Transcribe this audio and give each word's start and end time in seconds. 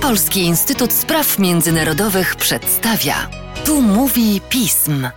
Polski 0.00 0.40
Instytut 0.40 0.92
Spraw 0.92 1.38
Międzynarodowych 1.38 2.36
przedstawia. 2.36 3.30
Tu 3.64 3.82
mówi 3.82 4.40
pism. 4.48 5.08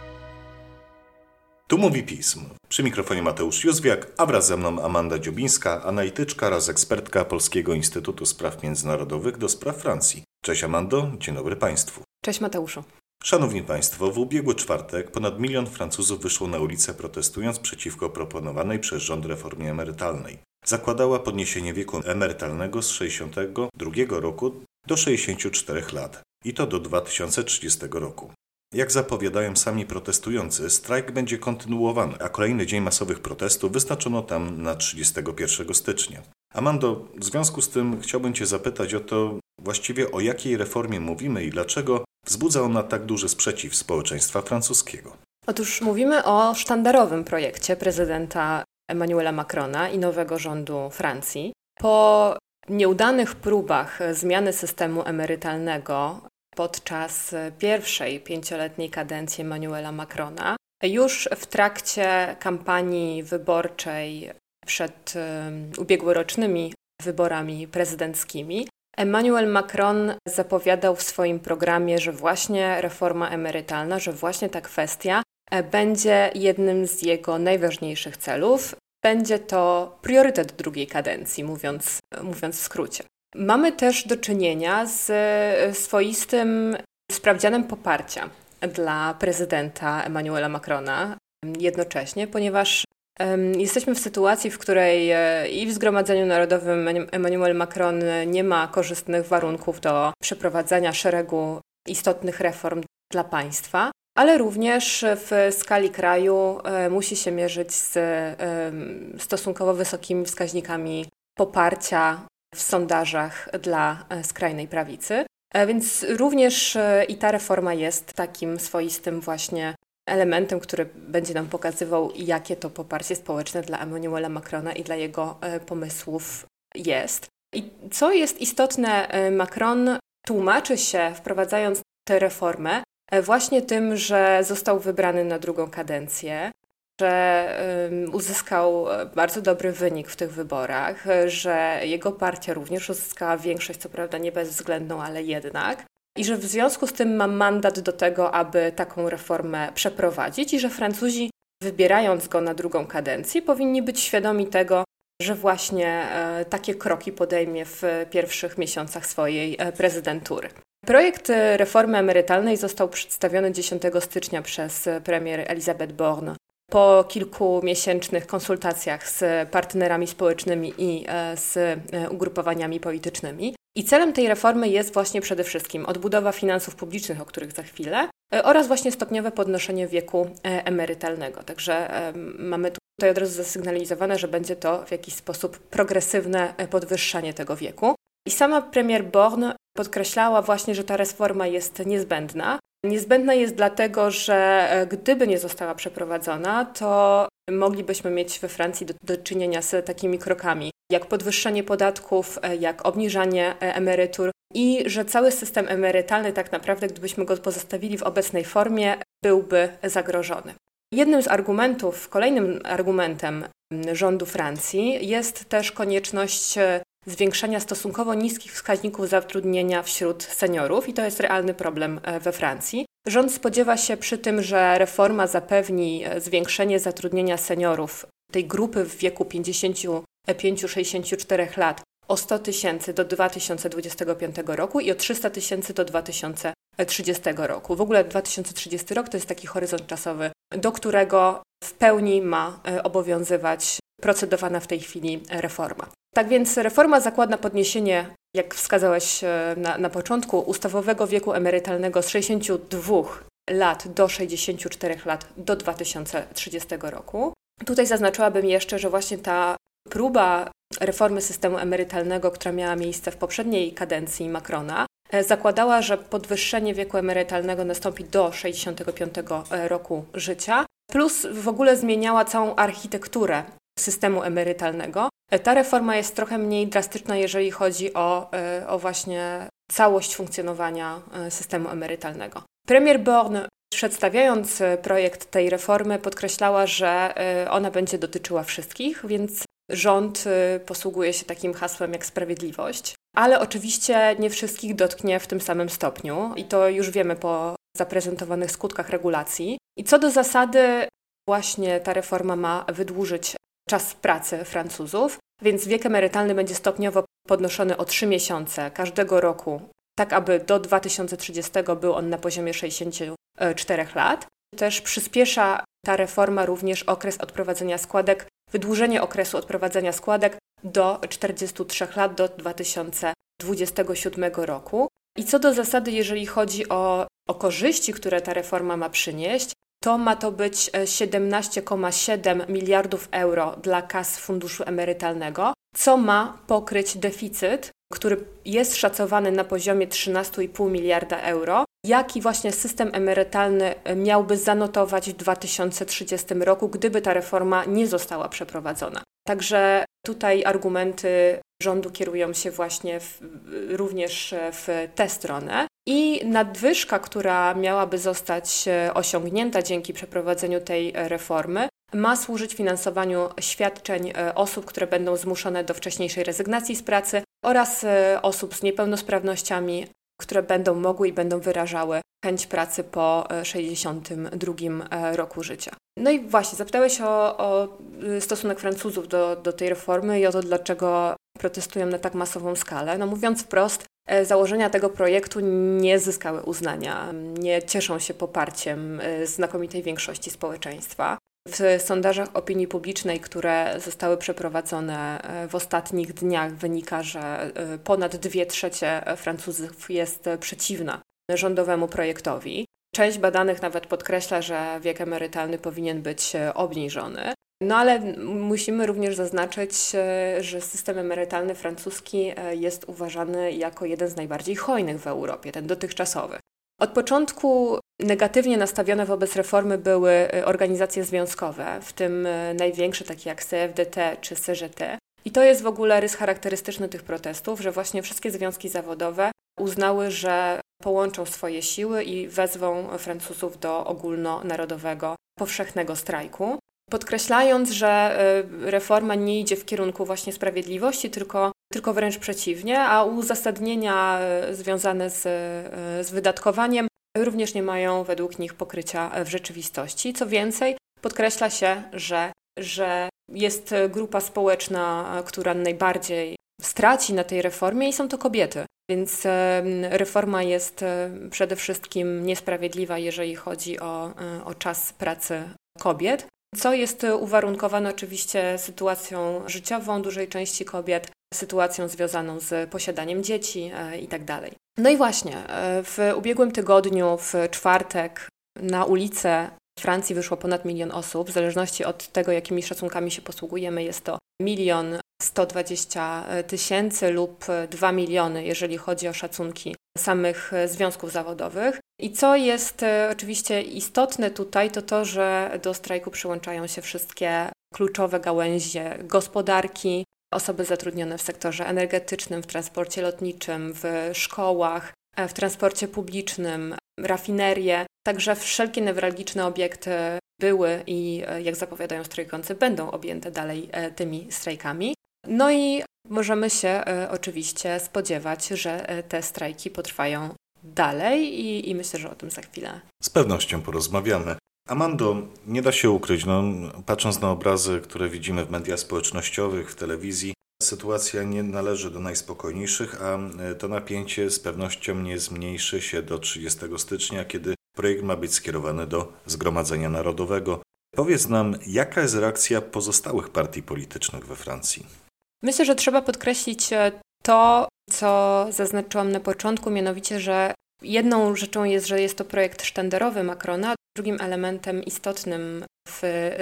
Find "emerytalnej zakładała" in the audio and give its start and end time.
19.72-21.20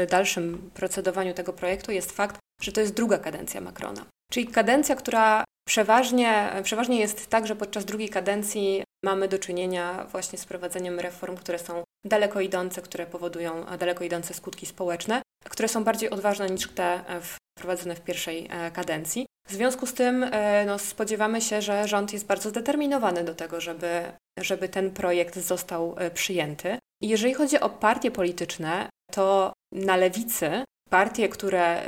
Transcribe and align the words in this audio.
dalszym 0.10 0.72
procedowaniu 0.74 1.34
tego 1.34 1.54
projektu 1.54 1.92
jest 1.92 2.12
fakt, 2.12 2.38
że 2.62 2.72
to 2.72 2.82
jest 2.82 2.94
druga 2.94 3.18
kadencja 3.18 3.62
Macrona. 3.62 4.06
Czyli 4.32 4.48
kadencja, 4.48 4.96
która 4.96 5.44
przeważnie, 5.68 6.52
przeważnie 6.64 7.00
jest 7.00 7.28
tak, 7.28 7.48
że 7.48 7.56
podczas 7.56 7.86
drugiej 7.86 8.10
kadencji 8.10 8.84
mamy 9.06 9.28
do 9.28 9.40
czynienia 9.40 10.06
właśnie 10.12 10.40
z 10.40 10.46
prowadzeniem 10.46 11.00
reform, 11.00 11.38
które 11.38 11.60
są 11.60 11.84
daleko 12.06 12.42
idące, 12.42 12.82
które 12.82 13.06
powodują 13.06 13.66
daleko 13.80 14.04
idące 14.04 14.34
skutki 14.34 14.66
społeczne, 14.66 15.22
które 15.50 15.68
są 15.68 15.84
bardziej 15.84 16.10
odważne 16.10 16.50
niż 16.50 16.72
te 16.72 17.04
wprowadzone 17.58 17.96
w 17.96 18.02
pierwszej 18.02 18.48
e, 18.52 18.72
kadencji. 18.72 19.26
W 19.48 19.54
związku 19.54 19.86
z 19.88 19.94
tym 19.94 20.24
e, 20.24 20.66
no, 20.66 20.80
spodziewamy 20.80 21.42
się, 21.42 21.62
że 21.62 21.88
rząd 21.88 22.14
jest 22.14 22.26
bardzo 22.26 22.50
zdeterminowany 22.50 23.24
do 23.24 23.36
tego, 23.36 23.62
żeby, 23.62 24.04
żeby 24.40 24.70
ten 24.70 24.92
projekt 24.92 25.40
został 25.40 25.96
e, 25.98 26.12
przyjęty. 26.12 26.78
Jeżeli 27.02 27.34
chodzi 27.34 27.60
o 27.60 27.70
partie 27.70 28.12
polityczne, 28.12 28.90
to 29.12 29.54
na 29.72 29.96
lewicy 29.96 30.64
partie, 30.90 31.30
które 31.30 31.82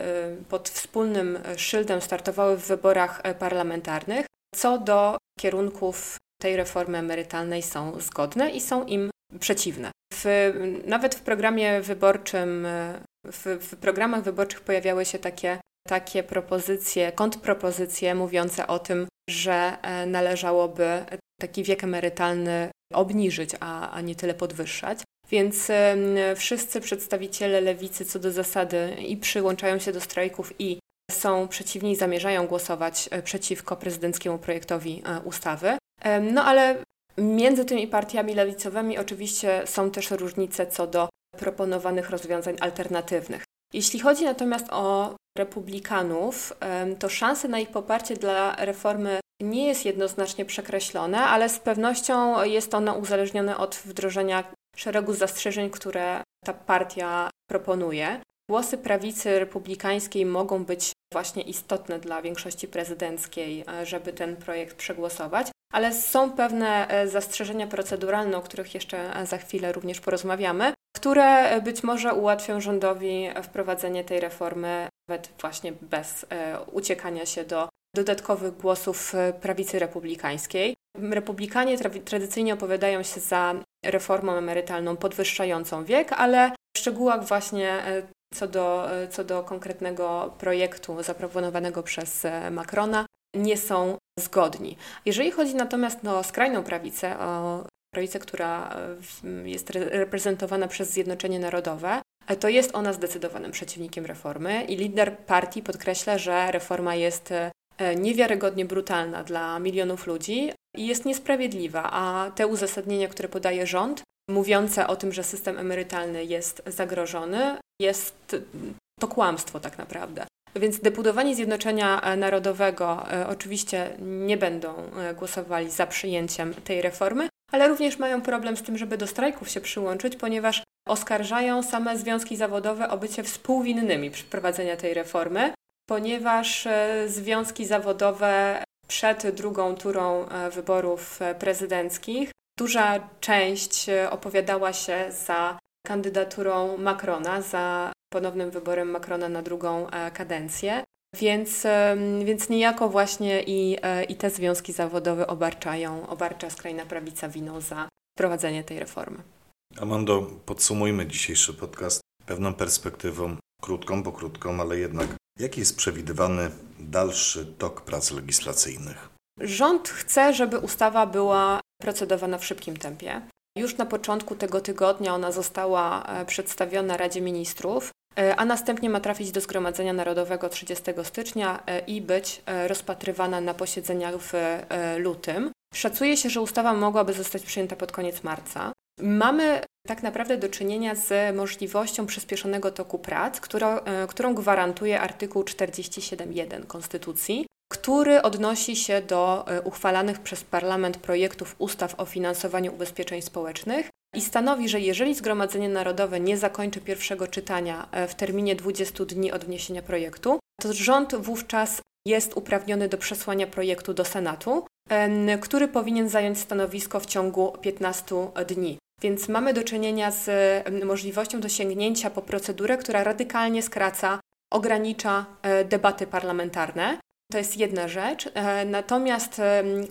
pod 0.49 0.69
wspólnym 0.69 1.39
szyldem 1.57 2.01
startowały 2.01 2.57
w 2.57 2.67
wyborach 2.67 3.21
parlamentarnych, 3.39 4.25
co 4.55 4.77
do 4.77 5.17
kierunków 5.39 6.17
tej 6.41 6.55
reformy 6.55 6.97
emerytalnej 6.97 7.61
są 7.61 7.99
zgodne 7.99 8.49
i 8.49 8.61
są 8.61 8.85
im 8.85 9.09
przeciwne. 9.39 9.91
W, 10.13 10.53
nawet 10.85 11.15
w 11.15 11.21
programie 11.21 11.81
wyborczym, 11.81 12.67
w, 13.25 13.45
w 13.61 13.75
programach 13.75 14.23
wyborczych 14.23 14.61
pojawiały 14.61 15.05
się 15.05 15.19
takie, 15.19 15.59
takie 15.87 16.23
propozycje, 16.23 17.11
kontrpropozycje 17.11 18.15
mówiące 18.15 18.67
o 18.67 18.79
tym, 18.79 19.07
że 19.29 19.77
e, 19.81 20.05
należałoby 20.05 21.05
taki 21.39 21.63
wiek 21.63 21.83
emerytalny 21.83 22.69
obniżyć, 22.93 23.51
a, 23.59 23.91
a 23.91 24.01
nie 24.01 24.15
tyle 24.15 24.33
podwyższać. 24.33 24.99
Więc 25.31 25.71
wszyscy 26.35 26.81
przedstawiciele 26.81 27.61
lewicy 27.61 28.05
co 28.05 28.19
do 28.19 28.31
zasady 28.31 28.95
i 29.07 29.17
przyłączają 29.17 29.79
się 29.79 29.91
do 29.91 30.01
strajków 30.01 30.53
i 30.59 30.79
są 31.11 31.47
przeciwni 31.47 31.91
i 31.91 31.95
zamierzają 31.95 32.47
głosować 32.47 33.09
e, 33.11 33.21
przeciwko 33.21 33.75
prezydenckiemu 33.75 34.37
projektowi 34.37 35.03
e, 35.05 35.19
ustawy. 35.19 35.77
No 36.21 36.43
ale 36.43 36.75
między 37.17 37.65
tymi 37.65 37.87
partiami 37.87 38.33
lewicowymi 38.33 38.97
oczywiście 38.97 39.61
są 39.65 39.91
też 39.91 40.11
różnice 40.11 40.67
co 40.67 40.87
do 40.87 41.09
proponowanych 41.37 42.09
rozwiązań 42.09 42.55
alternatywnych. 42.59 43.43
Jeśli 43.73 43.99
chodzi 43.99 44.25
natomiast 44.25 44.65
o 44.71 45.15
republikanów, 45.37 46.53
to 46.99 47.09
szanse 47.09 47.47
na 47.47 47.59
ich 47.59 47.69
poparcie 47.69 48.15
dla 48.15 48.55
reformy 48.55 49.19
nie 49.41 49.67
jest 49.67 49.85
jednoznacznie 49.85 50.45
przekreślone, 50.45 51.19
ale 51.19 51.49
z 51.49 51.59
pewnością 51.59 52.43
jest 52.43 52.73
ono 52.73 52.93
uzależnione 52.93 53.57
od 53.57 53.75
wdrożenia 53.75 54.43
szeregu 54.75 55.13
zastrzeżeń, 55.13 55.69
które 55.69 56.23
ta 56.45 56.53
partia 56.53 57.29
proponuje. 57.49 58.21
Głosy 58.49 58.77
prawicy 58.77 59.39
republikańskiej 59.39 60.25
mogą 60.25 60.65
być 60.65 60.91
właśnie 61.13 61.43
istotne 61.43 61.99
dla 61.99 62.21
większości 62.21 62.67
prezydenckiej, 62.67 63.63
e, 63.67 63.85
żeby 63.85 64.13
ten 64.13 64.35
projekt 64.35 64.77
przegłosować, 64.77 65.47
ale 65.73 65.93
są 65.93 66.31
pewne 66.31 66.87
e, 66.87 67.07
zastrzeżenia 67.07 67.67
proceduralne, 67.67 68.37
o 68.37 68.41
których 68.41 68.73
jeszcze 68.73 69.15
e, 69.15 69.25
za 69.25 69.37
chwilę 69.37 69.71
również 69.71 69.99
porozmawiamy, 69.99 70.73
które 70.95 71.61
być 71.61 71.83
może 71.83 72.13
ułatwią 72.13 72.61
rządowi 72.61 73.29
wprowadzenie 73.43 74.03
tej 74.03 74.19
reformy 74.19 74.87
nawet 75.09 75.29
właśnie 75.41 75.73
bez 75.81 76.25
uciekania 76.71 77.25
się 77.25 77.43
do 77.43 77.69
dodatkowych 77.95 78.57
głosów 78.57 79.13
prawicy 79.41 79.79
republikańskiej. 79.79 80.73
Republikanie 81.11 81.77
tra 81.77 81.89
tradycyjnie 82.05 82.53
opowiadają 82.53 83.03
się 83.03 83.19
za 83.19 83.55
reformą 83.85 84.33
emerytalną 84.33 84.97
podwyższającą 84.97 85.83
wiek, 85.83 86.13
ale 86.13 86.51
w 86.75 86.79
szczegółach 86.79 87.23
właśnie 87.23 87.83
co 88.33 88.47
do, 88.47 88.89
co 89.09 89.23
do 89.23 89.43
konkretnego 89.43 90.35
projektu 90.39 91.03
zaproponowanego 91.03 91.83
przez 91.83 92.25
e, 92.25 92.51
Macrona, 92.51 93.05
nie 93.35 93.57
są 93.57 93.97
zgodni. 94.19 94.77
Jeżeli 95.05 95.31
chodzi 95.31 95.55
natomiast 95.55 96.05
o 96.05 96.23
skrajną 96.23 96.63
prawicę, 96.63 97.19
o 97.19 97.63
prawicę, 97.93 98.19
która 98.19 98.75
e, 99.23 99.49
jest 99.49 99.69
reprezentowana 99.69 100.67
przez 100.67 100.91
Zjednoczenie 100.91 101.39
Narodowe, 101.39 102.01
e, 102.27 102.35
to 102.35 102.49
jest 102.49 102.75
ona 102.75 102.93
zdecydowanym 102.93 103.51
przeciwnikiem 103.51 104.05
reformy 104.05 104.63
i 104.63 104.77
lider 104.77 105.17
partii 105.17 105.63
podkreśla, 105.63 106.17
że 106.17 106.51
reforma 106.51 106.95
jest 106.95 107.33
niewiarygodnie 107.95 108.65
brutalna 108.65 109.23
dla 109.23 109.59
milionów 109.59 110.07
ludzi 110.07 110.51
i 110.77 110.87
jest 110.87 111.05
niesprawiedliwa, 111.05 111.89
a 111.91 112.31
te 112.35 112.47
uzasadnienia, 112.47 113.07
które 113.07 113.29
podaje 113.29 113.67
rząd, 113.67 114.03
mówiące 114.29 114.87
o 114.87 114.95
tym, 114.95 115.13
że 115.13 115.23
system 115.23 115.57
emerytalny 115.57 116.25
jest 116.25 116.63
zagrożony, 116.65 117.57
jest 117.81 118.35
to 118.99 119.07
kłamstwo 119.07 119.59
tak 119.59 119.77
naprawdę. 119.77 120.25
Więc 120.59 120.79
deputowani 120.79 121.35
Zjednoczenia 121.35 122.15
Narodowego 122.17 123.05
e, 123.11 123.27
oczywiście 123.27 123.89
nie 123.99 124.37
będą 124.37 124.73
e, 124.75 125.13
głosowali 125.13 125.71
za 125.71 125.87
przyjęciem 125.87 126.53
tej 126.53 126.81
reformy, 126.81 127.29
ale 127.51 127.67
również 127.67 127.99
mają 127.99 128.21
problem 128.21 128.57
z 128.57 128.61
tym, 128.61 128.77
żeby 128.77 128.97
do 128.97 129.07
strajków 129.07 129.49
się 129.49 129.61
przyłączyć, 129.61 130.15
ponieważ 130.15 130.63
oskarżają 130.87 131.63
same 131.63 131.97
związki 131.97 132.37
zawodowe 132.37 132.89
o 132.89 132.97
bycie 132.97 133.23
współwinnymi 133.23 134.11
przeprowadzenia 134.11 134.77
tej 134.77 134.93
reformy, 134.93 135.53
ponieważ 135.89 136.67
e, 136.67 137.03
związki 137.07 137.65
zawodowe 137.65 138.63
przed 138.87 139.27
drugą 139.27 139.75
turą 139.75 140.25
wyborów 140.51 141.19
prezydenckich 141.39 142.31
duża 142.59 143.09
część 143.19 143.85
opowiadała 144.09 144.73
się 144.73 145.11
za 145.11 145.57
kandydaturą 145.87 146.77
Macrona, 146.77 147.41
za 147.41 147.91
ponownym 148.13 148.51
wyborem 148.51 148.91
Macrona 148.91 149.29
na 149.29 149.41
drugą 149.41 149.89
e, 149.89 150.11
kadencję. 150.11 150.83
Więc, 151.15 151.67
więc 152.25 152.49
niejako 152.49 152.89
właśnie 152.89 153.43
i, 153.43 153.77
e, 153.81 154.03
i 154.03 154.15
te 154.15 154.29
związki 154.29 154.73
zawodowe 154.73 155.27
obarczają, 155.27 156.07
obarcza 156.07 156.49
skrajna 156.49 156.85
prawica 156.85 157.29
winą 157.29 157.61
za 157.61 157.89
wprowadzenie 158.17 158.63
tej 158.63 158.79
reformy. 158.79 159.17
Amando, 159.81 160.21
podsumujmy 160.45 161.07
dzisiejszy 161.07 161.53
podcast 161.53 162.01
pewną 162.25 162.53
perspektywą, 162.53 163.35
krótką, 163.61 164.03
bo 164.03 164.11
krótką, 164.11 164.61
ale 164.61 164.77
jednak. 164.77 165.07
Jaki 165.39 165.59
jest 165.59 165.77
przewidywany 165.77 166.51
dalszy 166.79 167.45
tok 167.45 167.81
prac 167.81 168.11
legislacyjnych? 168.11 169.09
Rząd 169.39 169.89
chce, 169.89 170.33
żeby 170.33 170.59
ustawa 170.59 171.05
była 171.05 171.59
procedowana 171.81 172.37
w 172.37 172.45
szybkim 172.45 172.77
tempie. 172.77 173.21
Już 173.57 173.77
na 173.77 173.85
początku 173.85 174.35
tego 174.35 174.61
tygodnia 174.61 175.15
ona 175.15 175.31
została 175.31 176.03
e, 176.03 176.25
przedstawiona 176.25 176.97
Radzie 176.97 177.21
Ministrów, 177.21 177.91
a 178.37 178.45
następnie 178.45 178.89
ma 178.89 178.99
trafić 178.99 179.31
do 179.31 179.41
Zgromadzenia 179.41 179.93
Narodowego 179.93 180.49
30 180.49 180.83
stycznia 181.03 181.63
e, 181.65 181.79
i 181.79 182.01
być 182.01 182.41
rozpatrywana 182.67 183.41
na 183.41 183.53
posiedzeniach 183.53 184.15
w 184.17 184.33
lutym. 184.97 185.51
Szacuje 185.73 186.17
się, 186.17 186.29
że 186.29 186.41
ustawa 186.41 186.73
mogłaby 186.73 187.13
zostać 187.13 187.43
przyjęta 187.43 187.75
pod 187.75 187.91
koniec 187.91 188.23
marca. 188.23 188.71
Mamy 189.01 189.61
tak 189.87 190.03
naprawdę 190.03 190.37
do 190.37 190.49
czynienia 190.49 190.95
z 190.95 191.35
możliwością 191.35 192.05
przyspieszonego 192.05 192.71
toku 192.71 192.99
prac, 192.99 193.39
która, 193.39 193.81
którą 194.07 194.35
gwarantuje 194.35 195.01
artykuł 195.01 195.43
47.1 195.43 196.67
Konstytucji, 196.67 197.45
który 197.71 198.21
odnosi 198.21 198.75
się 198.75 199.01
do 199.01 199.45
e, 199.47 199.61
uchwalanych 199.61 200.19
przez 200.19 200.43
Parlament 200.43 200.97
projektów 200.97 201.55
ustaw 201.57 201.99
o 201.99 202.05
finansowaniu 202.05 202.73
ubezpieczeń 202.73 203.21
społecznych 203.21 203.89
i 204.15 204.21
stanowi, 204.21 204.69
że 204.69 204.79
jeżeli 204.79 205.15
Zgromadzenie 205.15 205.69
Narodowe 205.69 206.19
nie 206.19 206.37
zakończy 206.37 206.81
pierwszego 206.81 207.27
czytania 207.27 207.87
e, 207.91 208.07
w 208.07 208.15
terminie 208.15 208.55
20 208.55 209.05
dni 209.05 209.31
od 209.31 209.45
wniesienia 209.45 209.81
projektu, 209.81 210.39
to 210.61 210.73
rząd 210.73 211.15
wówczas 211.15 211.81
jest 212.07 212.37
uprawniony 212.37 212.89
do 212.89 212.97
przesłania 212.97 213.47
projektu 213.47 213.93
do 213.93 214.05
Senatu, 214.05 214.65
który 215.41 215.67
powinien 215.67 216.09
zająć 216.09 216.39
stanowisko 216.39 216.99
w 216.99 217.05
ciągu 217.05 217.53
15 217.61 218.15
dni. 218.47 218.77
Więc 219.01 219.29
mamy 219.29 219.53
do 219.53 219.63
czynienia 219.63 220.11
z 220.11 220.29
możliwością 220.85 221.39
dosięgnięcia 221.39 222.09
po 222.09 222.21
procedurę, 222.21 222.77
która 222.77 223.03
radykalnie 223.03 223.63
skraca, 223.63 224.19
ogranicza 224.53 225.25
e, 225.41 225.65
debaty 225.65 226.07
parlamentarne. 226.07 226.99
To 227.31 227.37
jest 227.37 227.57
jedna 227.57 227.87
rzecz. 227.87 228.29
E, 228.33 228.65
natomiast 228.65 229.41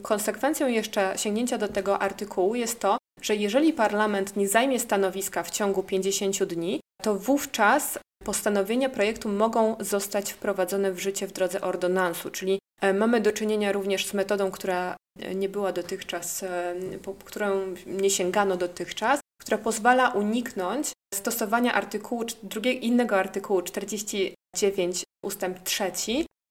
konsekwencją 0.03 0.69
jeszcze 0.69 1.13
sięgnięcia 1.17 1.59
do 1.59 1.69
tego 1.69 1.99
artykułu 1.99 2.55
jest 2.55 2.81
to, 2.81 2.99
że 3.21 3.37
jeżeli 3.37 3.73
parlament 3.73 4.37
nie 4.37 4.49
zajmie 4.49 4.81
stanowiska 4.81 5.43
w 5.43 5.51
ciągu 5.51 5.83
50 5.83 6.45
dni, 6.45 6.81
to 7.03 7.15
wówczas 7.15 7.99
postanowienia 8.25 8.89
projektu 8.89 9.29
mogą 9.29 9.77
zostać 9.81 10.33
wprowadzone 10.33 10.93
w 10.93 10.99
życie 10.99 11.27
w 11.27 11.33
drodze 11.33 11.61
ordonansu, 11.61 12.31
czyli 12.31 12.59
e, 12.81 12.95
mamy 12.95 13.21
do 13.21 13.33
czynienia 13.33 13.73
również 13.73 14.07
z 14.07 14.15
metodą, 14.15 14.51
która 14.51 14.97
e, 15.21 15.35
nie 15.35 15.49
była 15.49 15.73
dotychczas, 15.73 16.45
po 17.03 17.15
którą 17.15 17.75
nie 17.87 18.11
sięgano 18.11 18.57
dotychczas, 18.57 19.21
która 19.41 19.59
pozwala 19.59 20.11
uniknąć 20.11 20.93
stosowania 21.15 21.75
artykułu, 21.75 22.25
drugiego, 22.43 22.81
innego 22.81 23.19
artykułu 23.19 23.63
49 23.63 25.05
ustęp 25.25 25.63
3, 25.63 25.93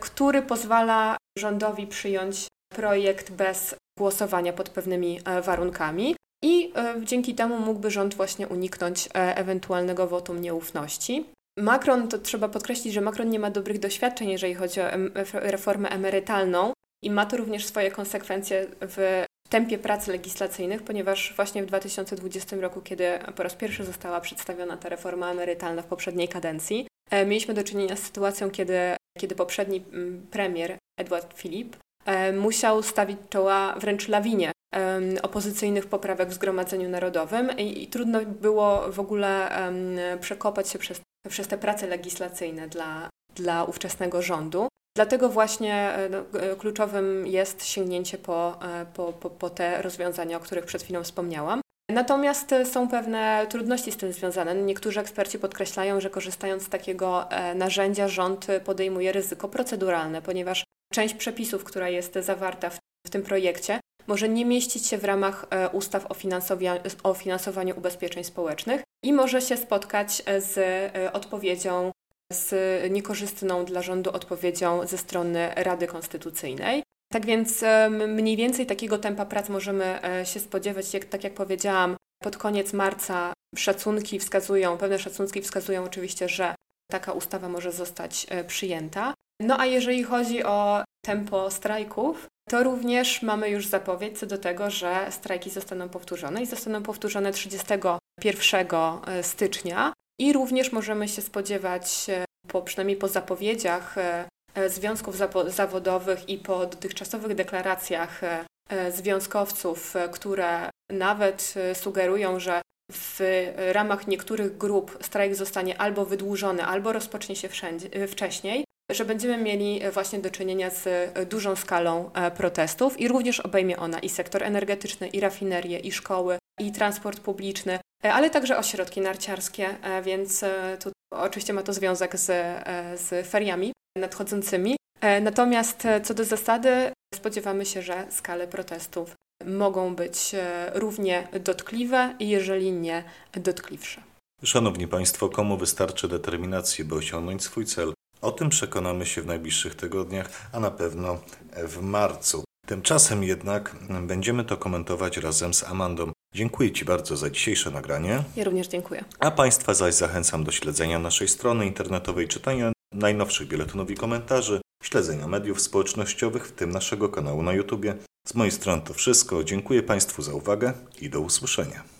który 0.01 0.41
pozwala 0.41 1.17
rządowi 1.38 1.88
przyjąć 1.88 2.48
projekt 2.74 3.31
bez 3.31 3.75
głosowania 3.98 4.53
pod 4.53 4.69
pewnymi 4.69 5.19
e, 5.25 5.41
warunkami. 5.41 6.15
I 6.45 6.71
e, 6.75 6.95
dzięki 7.03 7.35
temu 7.35 7.59
mógłby 7.59 7.91
rząd 7.91 8.15
właśnie 8.15 8.47
uniknąć 8.47 9.07
e, 9.07 9.37
ewentualnego 9.37 10.07
wotum 10.07 10.41
nieufności. 10.41 11.25
Macron, 11.59 12.07
to 12.07 12.19
trzeba 12.19 12.49
podkreślić, 12.49 12.93
że 12.93 13.01
Macron 13.01 13.29
nie 13.29 13.39
ma 13.39 13.51
dobrych 13.51 13.79
doświadczeń, 13.79 14.29
jeżeli 14.29 14.53
chodzi 14.53 14.81
o 14.81 14.85
reformę 15.33 15.89
emerytalną 15.89 16.73
i 17.03 17.11
ma 17.11 17.25
to 17.25 17.37
również 17.37 17.65
swoje 17.65 17.91
konsekwencje 17.91 18.67
w 18.81 19.25
tempie 19.49 19.77
prac 19.77 20.07
legislacyjnych, 20.07 20.83
ponieważ 20.83 21.33
właśnie 21.35 21.63
w 21.63 21.65
2020 21.65 22.55
roku, 22.55 22.81
kiedy 22.81 23.05
po 23.35 23.43
raz 23.43 23.55
pierwszy 23.55 23.85
została 23.85 24.21
przedstawiona 24.21 24.77
ta 24.77 24.89
reforma 24.89 25.31
emerytalna 25.31 25.81
w 25.81 25.85
poprzedniej 25.85 26.27
kadencji, 26.27 26.87
mieliśmy 27.11 27.53
do 27.53 27.63
czynienia 27.63 27.95
z 27.95 28.03
sytuacją, 28.03 28.51
kiedy 28.51 28.95
kiedy 29.19 29.35
poprzedni 29.35 29.83
premier 30.31 30.77
Edward 30.99 31.33
Philip 31.33 31.77
e, 32.05 32.33
musiał 32.33 32.83
stawić 32.83 33.17
czoła 33.29 33.75
wręcz 33.79 34.07
lawinie 34.07 34.51
opozycyjnych 35.22 35.86
poprawek 35.86 36.29
w 36.29 36.34
Zgromadzeniu 36.34 36.89
Narodowym 36.89 37.57
i, 37.57 37.84
i 37.84 37.88
trudno 37.88 38.19
było 38.25 38.91
w 38.91 39.00
ogóle 39.00 39.50
przekopać 40.22 40.69
się 40.69 40.79
przez, 40.79 41.01
przez 41.29 41.48
te 41.48 41.57
prace 41.57 41.88
legislacyjne 41.88 42.67
dla, 42.67 43.10
dla 43.36 43.63
ówczesnego 43.63 44.22
rządu. 44.22 44.67
Dlatego 44.98 45.29
właśnie 45.29 45.98
no, 46.10 46.25
kluczowym 46.57 47.27
jest 47.27 47.65
sięgnięcie 47.65 48.17
po, 48.17 48.60
po, 48.93 49.13
po, 49.13 49.29
po 49.29 49.50
te 49.50 49.81
rozwiązania, 49.81 50.38
o 50.38 50.39
których 50.39 50.65
przed 50.65 50.84
chwilą 50.84 51.03
wspomniałam. 51.03 51.62
Natomiast 51.91 52.55
są 52.63 52.88
pewne 52.88 53.45
trudności 53.50 53.91
z 53.91 53.98
tym 53.98 54.13
związane. 54.13 54.55
Niektórzy 54.55 55.00
eksperci 55.00 55.39
podkreślają, 55.39 56.01
że 56.01 56.10
korzystając 56.10 56.63
z 56.63 56.69
takiego 56.69 57.27
narzędzia 57.55 58.07
rząd 58.07 58.48
podejmuje 58.65 59.12
ryzyko 59.12 59.48
proceduralne, 59.48 60.22
ponieważ 60.22 60.63
część 60.93 61.13
przepisów, 61.13 61.63
która 61.63 61.89
jest 61.89 62.13
zawarta 62.13 62.69
w, 62.69 62.77
w 63.07 63.10
tym 63.10 63.24
projekcie, 63.24 63.79
może 64.07 64.29
nie 64.29 64.45
mieścić 64.45 64.88
się 64.88 64.97
w 64.97 65.03
ramach 65.03 65.45
e, 65.50 65.69
ustaw 65.69 66.05
o, 66.05 66.15
o 67.03 67.13
finansowaniu 67.13 67.77
ubezpieczeń 67.77 68.24
społecznych 68.24 68.83
i 69.03 69.13
może 69.13 69.41
się 69.41 69.57
spotkać 69.57 70.24
e, 70.25 70.41
z 70.41 70.57
e, 70.57 71.13
odpowiedzią, 71.13 71.91
z 72.33 72.53
niekorzystną 72.91 73.65
dla 73.65 73.81
rządu 73.81 74.12
odpowiedzią 74.12 74.88
ze 74.88 74.97
strony 74.97 75.51
Rady 75.55 75.88
Konstytucyjnej. 75.88 76.83
Tak 77.13 77.25
więc 77.25 77.63
mniej 78.07 78.38
więcej 78.38 78.65
takiego 78.65 78.97
tempa 78.97 79.25
prac 79.25 79.50
możemy 79.50 80.00
się 80.24 80.39
spodziewać, 80.39 80.93
jak, 80.93 81.05
tak 81.05 81.24
jak 81.24 81.33
powiedziałam, 81.33 81.95
pod 82.24 82.38
koniec 82.38 82.74
marca 82.74 83.33
szacunki 83.55 84.19
wskazują, 84.19 84.77
pewne 84.77 85.00
szacunki 85.00 85.41
wskazują 85.41 85.83
oczywiście, 85.83 86.29
że 86.29 86.55
taka 86.91 87.12
ustawa 87.12 87.50
może 87.50 87.71
zostać 87.71 88.27
przyjęta. 88.47 89.13
No 89.41 89.59
a 89.59 89.65
jeżeli 89.65 90.03
chodzi 90.03 90.43
o 90.43 90.83
tempo 91.05 91.51
strajków, 91.51 92.27
to 92.49 92.63
również 92.63 93.21
mamy 93.21 93.49
już 93.49 93.67
zapowiedź 93.67 94.19
co 94.19 94.25
do 94.25 94.37
tego, 94.37 94.69
że 94.69 95.07
strajki 95.09 95.49
zostaną 95.49 95.89
powtórzone 95.89 96.41
i 96.41 96.45
zostaną 96.45 96.83
powtórzone 96.83 97.31
31 97.31 98.67
e, 99.07 99.23
stycznia. 99.23 99.93
I 100.19 100.33
również 100.33 100.71
możemy 100.71 101.07
się 101.07 101.21
spodziewać, 101.21 102.05
e, 102.09 102.25
po, 102.47 102.61
przynajmniej 102.61 102.97
po 102.97 103.07
zapowiedziach 103.07 103.97
e, 103.97 104.29
związków 104.69 105.15
zawodowych 105.47 106.29
i 106.29 106.37
po 106.37 106.65
dotychczasowych 106.65 107.35
deklaracjach 107.35 108.21
związkowców, 108.89 109.93
które 110.11 110.69
nawet 110.91 111.53
sugerują, 111.73 112.39
że 112.39 112.61
w 112.91 113.19
ramach 113.71 114.07
niektórych 114.07 114.57
grup 114.57 114.97
strajk 115.01 115.35
zostanie 115.35 115.81
albo 115.81 116.05
wydłużony, 116.05 116.65
albo 116.65 116.93
rozpocznie 116.93 117.35
się 117.35 117.49
wszędzie, 117.49 118.07
wcześniej, 118.07 118.64
że 118.91 119.05
będziemy 119.05 119.37
mieli 119.37 119.83
e, 119.83 119.91
właśnie 119.91 120.19
do 120.19 120.29
czynienia 120.29 120.69
z 120.69 120.87
e, 120.87 121.25
dużą 121.25 121.55
skalą 121.55 122.11
e, 122.13 122.31
protestów 122.31 122.99
i 122.99 123.07
również 123.07 123.39
obejmie 123.39 123.77
ona 123.77 123.99
i 123.99 124.09
sektor 124.09 124.43
energetyczny, 124.43 125.07
i 125.07 125.19
rafinerie, 125.19 125.79
i 125.79 125.91
szkoły, 125.91 126.37
i 126.59 126.71
transport 126.71 127.19
publiczny, 127.19 127.79
ale 128.03 128.29
także 128.29 128.57
ośrodki 128.57 129.01
narciarskie, 129.01 129.77
więc 130.03 130.43
tu 130.79 130.91
oczywiście 131.11 131.53
ma 131.53 131.63
to 131.63 131.73
związek 131.73 132.17
z, 132.17 132.25
z 133.01 133.27
feriami 133.27 133.71
nadchodzącymi. 133.97 134.75
Natomiast 135.21 135.87
co 136.03 136.13
do 136.13 136.23
zasady 136.23 136.91
spodziewamy 137.15 137.65
się, 137.65 137.81
że 137.81 138.07
skale 138.09 138.47
protestów 138.47 139.15
mogą 139.45 139.95
być 139.95 140.35
równie 140.73 141.27
dotkliwe, 141.39 142.15
jeżeli 142.19 142.71
nie 142.71 143.03
dotkliwsze. 143.33 144.01
Szanowni 144.43 144.87
Państwo, 144.87 145.29
komu 145.29 145.57
wystarczy 145.57 146.07
determinacji, 146.07 146.85
by 146.85 146.95
osiągnąć 146.95 147.43
swój 147.43 147.65
cel, 147.65 147.93
o 148.22 148.31
tym 148.31 148.50
przekonamy 148.50 149.05
się 149.05 149.22
w 149.22 149.25
najbliższych 149.25 149.75
tygodniach, 149.75 150.50
a 150.51 150.60
na 150.60 150.72
pewno 150.72 151.17
w 151.67 151.81
marcu. 151.81 152.43
Tymczasem 152.67 153.24
jednak 153.24 153.75
będziemy 154.01 154.43
to 154.43 154.57
komentować 154.57 155.17
razem 155.17 155.53
z 155.53 155.63
Amandą. 155.63 156.12
Dziękuję 156.34 156.72
Ci 156.72 156.86
bardzo 156.86 157.17
za 157.17 157.29
dzisiejsze 157.29 157.72
nagranie. 157.72 158.24
Ja 158.36 158.43
również 158.43 158.67
dziękuję. 158.67 159.03
A 159.19 159.31
Państwa 159.31 159.74
zaś 159.74 159.93
zachęcam 159.93 160.43
do 160.43 160.51
śledzenia 160.51 161.00
naszej 161.00 161.27
strony 161.27 161.65
internetowej, 161.65 162.27
czytania 162.27 162.72
najnowszych 162.93 163.48
biuletynów 163.48 163.91
i 163.91 163.95
komentarzy, 163.95 164.62
śledzenia 164.84 165.27
mediów 165.27 165.62
społecznościowych, 165.62 166.48
w 166.48 166.51
tym 166.51 166.72
naszego 166.72 167.10
kanału 167.10 167.43
na 167.43 167.53
YouTube. 167.53 167.86
Z 168.27 168.36
mojej 168.36 168.51
strony 168.51 168.81
to 168.81 168.93
wszystko. 168.93 169.43
Dziękuję 169.43 169.84
Państwu 169.84 170.22
za 170.22 170.34
uwagę 170.34 170.74
i 171.01 171.10
do 171.10 171.22
usłyszenia. 171.22 171.94